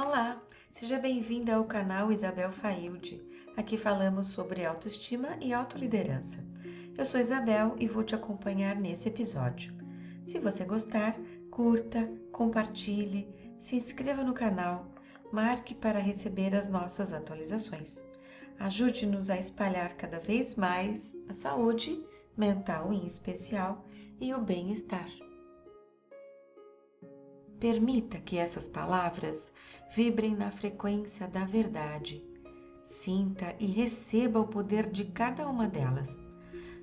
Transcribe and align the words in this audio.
Olá, 0.00 0.40
seja 0.76 0.96
bem-vinda 0.96 1.56
ao 1.56 1.64
canal 1.64 2.12
Isabel 2.12 2.52
Failde. 2.52 3.20
Aqui 3.56 3.76
falamos 3.76 4.28
sobre 4.28 4.64
autoestima 4.64 5.36
e 5.42 5.52
autoliderança. 5.52 6.38
Eu 6.96 7.04
sou 7.04 7.18
Isabel 7.18 7.74
e 7.80 7.88
vou 7.88 8.04
te 8.04 8.14
acompanhar 8.14 8.76
nesse 8.76 9.08
episódio. 9.08 9.74
Se 10.24 10.38
você 10.38 10.64
gostar, 10.64 11.18
curta, 11.50 12.08
compartilhe, 12.30 13.28
se 13.58 13.74
inscreva 13.74 14.22
no 14.22 14.34
canal, 14.34 14.86
marque 15.32 15.74
para 15.74 15.98
receber 15.98 16.54
as 16.54 16.68
nossas 16.68 17.12
atualizações. 17.12 18.04
Ajude-nos 18.60 19.28
a 19.28 19.36
espalhar 19.36 19.96
cada 19.96 20.20
vez 20.20 20.54
mais 20.54 21.16
a 21.28 21.34
saúde 21.34 22.00
mental 22.36 22.92
em 22.92 23.04
especial 23.04 23.84
e 24.20 24.32
o 24.32 24.40
bem-estar. 24.40 25.08
Permita 27.60 28.18
que 28.18 28.38
essas 28.38 28.68
palavras 28.68 29.52
vibrem 29.96 30.36
na 30.36 30.50
frequência 30.50 31.26
da 31.26 31.44
verdade. 31.44 32.22
Sinta 32.84 33.54
e 33.58 33.66
receba 33.66 34.38
o 34.38 34.46
poder 34.46 34.88
de 34.88 35.04
cada 35.06 35.48
uma 35.48 35.66
delas. 35.66 36.16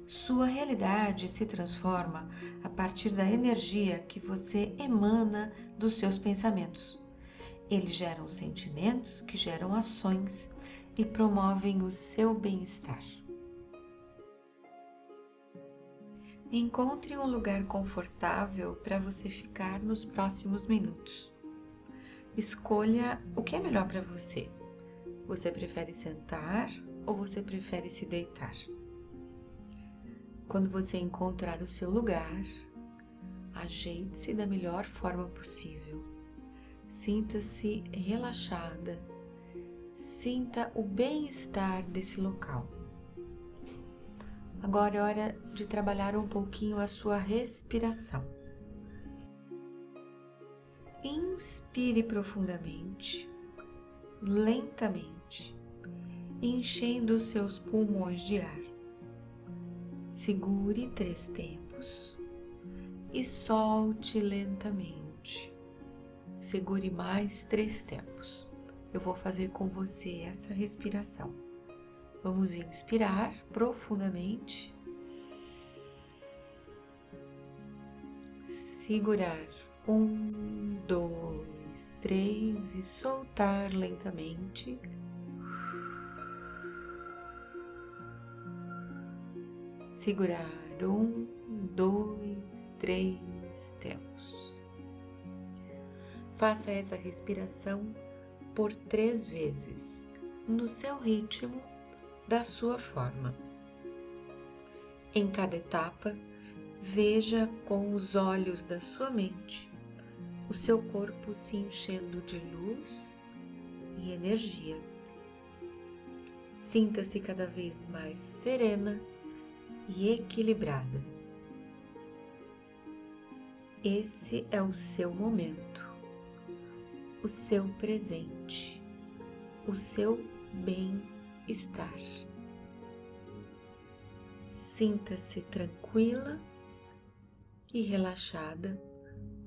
Sua 0.05 0.45
realidade 0.45 1.29
se 1.29 1.45
transforma 1.45 2.29
a 2.61 2.69
partir 2.69 3.11
da 3.11 3.23
energia 3.23 3.99
que 3.99 4.19
você 4.19 4.75
emana 4.77 5.53
dos 5.79 5.93
seus 5.93 6.17
pensamentos. 6.17 7.01
Eles 7.71 7.95
geram 7.95 8.27
sentimentos 8.27 9.21
que 9.21 9.37
geram 9.37 9.73
ações 9.73 10.49
e 10.97 11.05
promovem 11.05 11.81
o 11.83 11.89
seu 11.89 12.33
bem-estar. 12.33 13.03
Encontre 16.57 17.17
um 17.17 17.27
lugar 17.27 17.65
confortável 17.65 18.75
para 18.77 18.97
você 18.97 19.29
ficar 19.29 19.77
nos 19.83 20.05
próximos 20.05 20.65
minutos. 20.67 21.29
Escolha 22.37 23.21
o 23.35 23.43
que 23.43 23.57
é 23.57 23.59
melhor 23.59 23.85
para 23.85 24.01
você. 24.01 24.49
Você 25.27 25.51
prefere 25.51 25.91
sentar 25.91 26.71
ou 27.05 27.13
você 27.13 27.41
prefere 27.41 27.89
se 27.89 28.05
deitar? 28.05 28.55
Quando 30.47 30.69
você 30.69 30.97
encontrar 30.97 31.61
o 31.61 31.67
seu 31.67 31.89
lugar, 31.89 32.45
ajeite-se 33.53 34.33
da 34.33 34.47
melhor 34.47 34.85
forma 34.85 35.27
possível. 35.27 36.05
Sinta-se 36.89 37.83
relaxada. 37.91 38.97
Sinta 39.93 40.71
o 40.73 40.83
bem-estar 40.83 41.83
desse 41.89 42.21
local. 42.21 42.74
Agora 44.65 44.97
é 44.97 45.01
hora 45.03 45.39
de 45.53 45.67
trabalhar 45.67 46.15
um 46.15 46.27
pouquinho 46.27 46.79
a 46.79 46.87
sua 46.87 47.17
respiração. 47.17 48.25
Inspire 51.03 52.01
profundamente, 52.01 53.29
lentamente, 54.23 55.55
enchendo 56.41 57.13
os 57.13 57.27
seus 57.27 57.59
pulmões 57.59 58.23
de 58.23 58.39
ar. 58.39 58.59
Segure 60.15 60.89
três 60.95 61.27
tempos 61.27 62.17
e 63.13 63.23
solte 63.23 64.19
lentamente. 64.19 65.53
Segure 66.39 66.89
mais 66.89 67.43
três 67.43 67.83
tempos. 67.83 68.47
Eu 68.91 68.99
vou 68.99 69.13
fazer 69.13 69.51
com 69.51 69.67
você 69.67 70.21
essa 70.21 70.51
respiração. 70.51 71.44
Vamos 72.25 72.55
inspirar 72.55 73.35
profundamente, 73.53 74.73
segurar 78.43 79.47
um, 79.87 80.75
dois, 80.87 81.95
três 82.01 82.73
e 82.73 82.81
soltar 82.81 83.71
lentamente. 83.71 84.79
Segurar 89.93 90.49
um, 90.81 91.27
dois, 91.75 92.73
três 92.79 93.75
tempos. 93.79 94.55
Faça 96.37 96.71
essa 96.71 96.95
respiração 96.95 97.93
por 98.55 98.73
três 98.73 99.27
vezes, 99.27 100.09
no 100.47 100.67
seu 100.67 100.97
ritmo 100.97 101.74
da 102.27 102.43
sua 102.43 102.77
forma. 102.77 103.35
Em 105.13 105.27
cada 105.27 105.55
etapa, 105.55 106.15
veja 106.81 107.49
com 107.65 107.93
os 107.93 108.15
olhos 108.15 108.63
da 108.63 108.79
sua 108.79 109.09
mente 109.09 109.69
o 110.49 110.53
seu 110.53 110.81
corpo 110.81 111.33
se 111.33 111.57
enchendo 111.57 112.21
de 112.21 112.39
luz 112.39 113.19
e 113.97 114.11
energia. 114.11 114.79
Sinta-se 116.59 117.19
cada 117.19 117.47
vez 117.47 117.87
mais 117.89 118.19
serena 118.19 118.99
e 119.89 120.11
equilibrada. 120.11 121.03
Esse 123.83 124.45
é 124.51 124.61
o 124.61 124.73
seu 124.73 125.13
momento, 125.13 125.93
o 127.23 127.27
seu 127.27 127.67
presente, 127.79 128.81
o 129.67 129.73
seu 129.73 130.19
bem 130.53 131.01
estar. 131.47 131.93
Sinta-se 134.51 135.41
tranquila 135.41 136.39
e 137.73 137.81
relaxada 137.81 138.81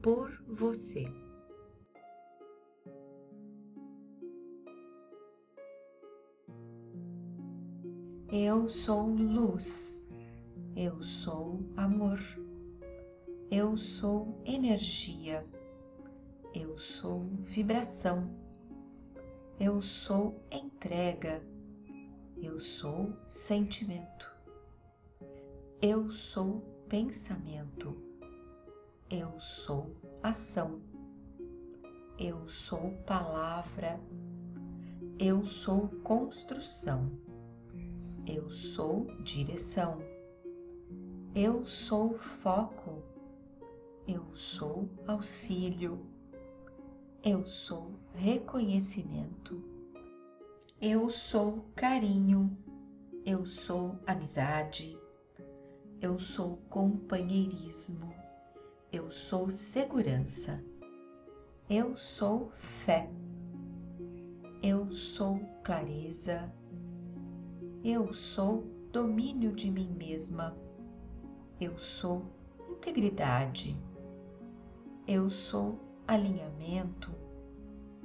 por 0.03 0.31
você. 0.47 1.07
Eu 8.31 8.69
sou 8.69 9.07
luz, 9.07 10.07
eu 10.77 11.03
sou 11.03 11.61
amor, 11.77 12.21
eu 13.51 13.75
sou 13.77 14.39
energia, 14.45 15.47
eu 16.55 16.79
sou 16.79 17.25
vibração, 17.41 18.31
eu 19.59 19.81
sou 19.81 20.43
entrega 20.53 21.43
eu 22.41 22.61
sou 22.61 23.13
sentimento. 23.27 24.33
Eu 25.83 26.09
sou 26.11 26.61
pensamento. 26.89 27.97
Eu 29.11 29.39
sou 29.41 29.97
ação. 30.23 30.81
Eu 32.19 32.47
sou 32.47 32.93
palavra. 33.07 34.01
Eu 35.19 35.45
sou 35.45 35.89
construção. 36.05 37.11
Eu 38.27 38.49
sou 38.51 39.07
direção. 39.23 39.99
Eu 41.35 41.65
sou 41.65 42.15
foco. 42.15 43.03
Eu 44.07 44.25
sou 44.35 44.89
auxílio. 45.07 46.07
Eu 47.25 47.45
sou 47.45 47.99
reconhecimento 48.15 49.78
eu 50.81 51.11
sou 51.11 51.65
carinho, 51.75 52.57
eu 53.27 53.45
sou 53.45 53.99
amizade, 54.07 54.97
eu 56.01 56.21
sou 56.21 56.59
companheirismo, 56.71 58.15
eu 58.93 59.11
sou 59.11 59.51
segurança, 59.51 60.65
eu 61.69 61.97
sou 61.97 62.51
fé, 62.51 63.11
eu 64.63 64.89
sou 64.89 65.41
clareza, 65.65 66.49
eu 67.83 68.15
sou 68.15 68.63
domínio 68.93 69.51
de 69.57 69.73
mim 69.73 69.93
mesma, 69.99 70.57
eu 71.61 71.77
sou 71.77 72.25
integridade, 72.71 73.77
eu 75.09 75.29
sou 75.29 75.77
alinhamento, 76.07 77.13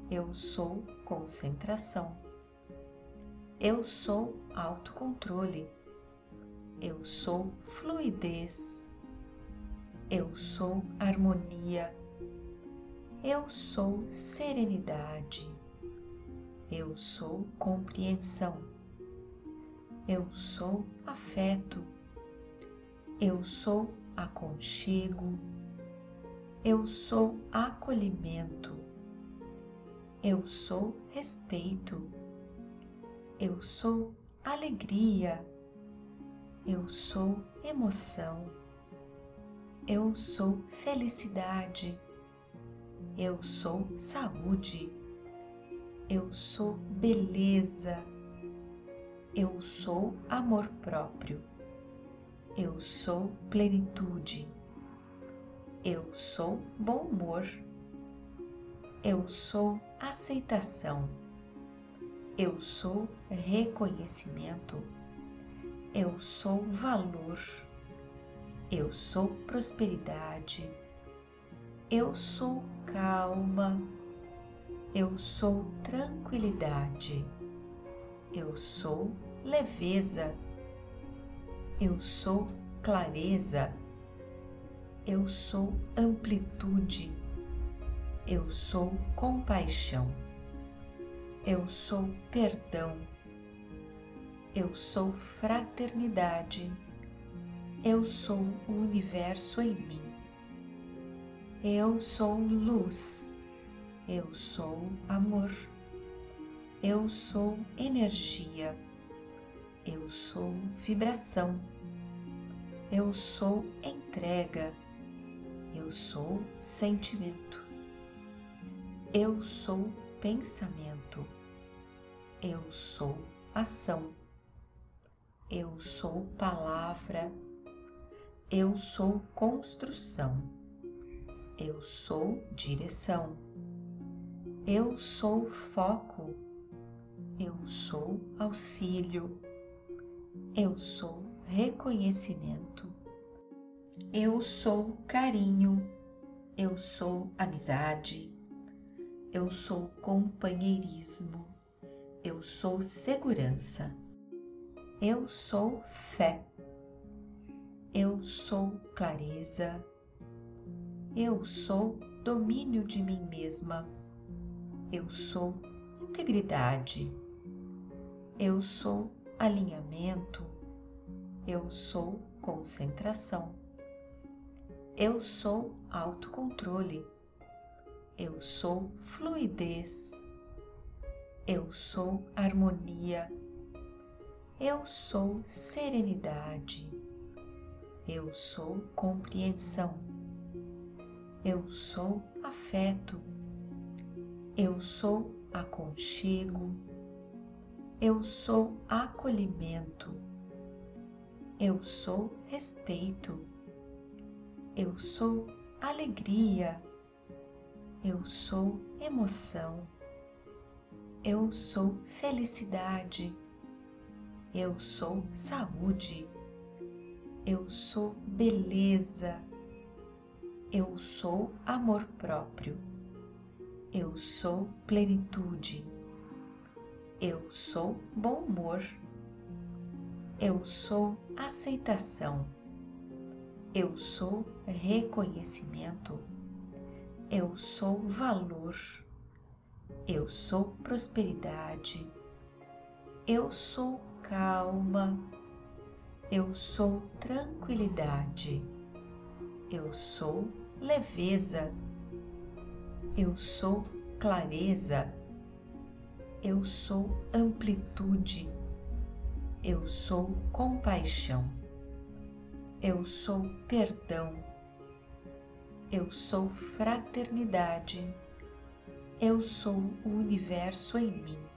eu 0.09 0.33
sou 0.33 0.81
concentração. 1.05 2.22
Eu 3.65 3.81
sou 3.81 4.35
autocontrole. 4.53 5.69
Eu 6.81 7.05
sou 7.05 7.53
fluidez. 7.61 8.91
Eu 10.11 10.35
sou 10.35 10.83
harmonia. 10.99 11.95
Eu 13.23 13.47
sou 13.47 14.03
serenidade. 14.09 15.49
Eu 16.69 16.97
sou 16.97 17.47
compreensão. 17.57 18.57
Eu 20.09 20.29
sou 20.33 20.85
afeto. 21.07 21.81
Eu 23.21 23.45
sou 23.45 23.93
aconchego. 24.17 25.39
Eu 26.65 26.85
sou 26.85 27.39
acolhimento. 27.49 28.75
Eu 30.21 30.45
sou 30.45 30.97
respeito. 31.11 32.22
Eu 33.45 33.61
sou 33.61 34.15
alegria. 34.45 35.45
Eu 36.65 36.87
sou 36.87 37.43
emoção. 37.61 38.49
Eu 39.85 40.15
sou 40.15 40.63
felicidade. 40.69 41.99
Eu 43.17 43.43
sou 43.43 43.85
saúde. 43.99 44.89
Eu 46.09 46.31
sou 46.31 46.75
beleza. 47.01 48.01
Eu 49.35 49.61
sou 49.61 50.15
amor 50.29 50.69
próprio. 50.81 51.43
Eu 52.57 52.79
sou 52.79 53.35
plenitude. 53.49 54.47
Eu 55.83 56.13
sou 56.13 56.61
bom 56.79 57.09
humor. 57.09 57.45
Eu 59.03 59.27
sou 59.27 59.81
aceitação. 59.99 61.22
Eu 62.35 62.59
sou 62.59 63.07
reconhecimento. 63.29 64.81
Eu 65.93 66.19
sou 66.19 66.63
valor. 66.63 67.37
Eu 68.71 68.91
sou 68.91 69.27
prosperidade. 69.45 70.67
Eu 71.91 72.15
sou 72.15 72.63
calma. 72.87 73.79
Eu 74.95 75.15
sou 75.19 75.63
tranquilidade. 75.83 77.23
Eu 78.33 78.57
sou 78.57 79.11
leveza. 79.45 80.33
Eu 81.79 82.01
sou 82.01 82.47
clareza. 82.81 83.71
Eu 85.05 85.27
sou 85.27 85.71
amplitude. 85.95 87.11
Eu 88.25 88.49
sou 88.49 88.91
compaixão. 89.15 90.11
Eu 91.45 91.67
sou 91.67 92.09
perdão. 92.31 92.97
Eu 94.55 94.73
sou 94.73 95.11
fraternidade. 95.11 96.71
Eu 97.83 98.05
sou 98.05 98.39
o 98.65 98.71
universo 98.71 99.61
em 99.61 99.75
mim. 99.75 100.01
Eu 101.61 101.99
sou 101.99 102.39
luz. 102.39 103.37
Eu 104.07 104.33
sou 104.33 104.87
amor. 105.09 105.51
Eu 106.81 107.09
sou 107.09 107.59
energia. 107.77 108.73
Eu 109.85 110.09
sou 110.09 110.53
vibração. 110.77 111.59
Eu 112.89 113.13
sou 113.13 113.65
entrega. 113.83 114.71
Eu 115.75 115.91
sou 115.91 116.41
sentimento. 116.57 117.67
Eu 119.13 119.41
sou 119.43 119.91
pensamento. 120.21 121.02
Eu 122.45 122.69
sou 122.73 123.17
ação. 123.55 124.11
Eu 125.49 125.79
sou 125.79 126.25
palavra. 126.37 127.31
Eu 128.51 128.77
sou 128.77 129.21
construção. 129.33 130.43
Eu 131.57 131.79
sou 131.79 132.45
direção. 132.51 133.37
Eu 134.67 134.97
sou 134.97 135.45
foco. 135.45 136.35
Eu 137.39 137.55
sou 137.65 138.19
auxílio. 138.37 139.39
Eu 140.53 140.77
sou 140.77 141.23
reconhecimento. 141.45 142.91
Eu 144.11 144.41
sou 144.41 144.97
carinho. 145.07 145.81
Eu 146.57 146.77
sou 146.77 147.31
amizade. 147.37 148.35
Eu 149.31 149.49
sou 149.49 149.87
companheirismo. 150.01 151.52
Eu 152.23 152.41
sou 152.41 152.81
segurança. 152.81 153.93
Eu 155.01 155.27
sou 155.27 155.81
fé. 155.81 156.41
Eu 157.93 158.21
sou 158.21 158.79
clareza. 158.95 159.85
Eu 161.13 161.43
sou 161.43 161.99
domínio 162.23 162.85
de 162.85 163.03
mim 163.03 163.25
mesma. 163.25 163.85
Eu 164.89 165.09
sou 165.09 165.61
integridade. 166.01 167.13
Eu 168.39 168.61
sou 168.61 169.11
alinhamento. 169.37 170.45
Eu 171.45 171.69
sou 171.69 172.21
concentração. 172.41 173.53
Eu 174.95 175.19
sou 175.19 175.75
autocontrole. 175.91 177.05
Eu 178.17 178.39
sou 178.39 178.93
fluidez. 178.95 180.22
Eu 181.45 181.73
sou 181.73 182.23
harmonia. 182.37 183.29
Eu 184.57 184.85
sou 184.85 185.43
serenidade. 185.43 186.89
Eu 188.07 188.33
sou 188.33 188.79
compreensão. 188.95 189.99
Eu 191.43 191.67
sou 191.67 192.23
afeto. 192.45 193.19
Eu 194.55 194.79
sou 194.79 195.35
aconchego. 195.51 196.73
Eu 197.99 198.23
sou 198.23 198.77
acolhimento. 198.87 200.15
Eu 201.59 201.83
sou 201.83 202.37
respeito. 202.45 203.45
Eu 204.77 204.97
sou 204.97 205.47
alegria. 205.81 206.81
Eu 208.01 208.23
sou 208.23 208.79
emoção. 209.01 209.85
Eu 211.25 211.49
sou 211.53 211.95
felicidade. 212.03 213.33
Eu 214.53 214.77
sou 214.77 215.23
saúde. 215.33 216.27
Eu 217.45 217.69
sou 217.69 218.13
beleza. 218.27 219.41
Eu 220.69 220.97
sou 220.97 221.53
amor 221.65 222.03
próprio. 222.17 222.77
Eu 223.93 224.17
sou 224.17 224.67
plenitude. 224.85 225.87
Eu 227.21 227.49
sou 227.49 227.95
bom 228.13 228.43
humor. 228.43 228.83
Eu 230.41 230.65
sou 230.65 231.17
aceitação. 231.37 232.45
Eu 233.73 233.95
sou 233.95 234.45
reconhecimento. 234.67 236.19
Eu 237.31 237.55
sou 237.55 237.99
valor. 237.99 238.75
Eu 240.07 240.27
sou 240.27 240.75
prosperidade. 240.83 242.05
Eu 243.25 243.51
sou 243.51 244.01
calma. 244.21 245.17
Eu 246.31 246.53
sou 246.53 247.01
tranquilidade. 247.19 248.61
Eu 249.71 249.93
sou 249.93 250.47
leveza. 250.81 251.71
Eu 253.17 253.37
sou 253.37 253.85
clareza. 254.19 255.13
Eu 256.41 256.65
sou 256.65 257.23
amplitude. 257.33 258.49
Eu 259.63 259.87
sou 259.87 260.35
compaixão. 260.51 261.49
Eu 262.81 263.05
sou 263.05 263.47
perdão 263.67 264.33
eu 265.93 266.11
sou 266.11 266.49
fraternidade. 266.49 268.11
Eu 269.21 269.41
sou 269.41 269.93
o 270.03 270.09
universo 270.09 270.97
em 270.97 271.07
mim. 271.07 271.52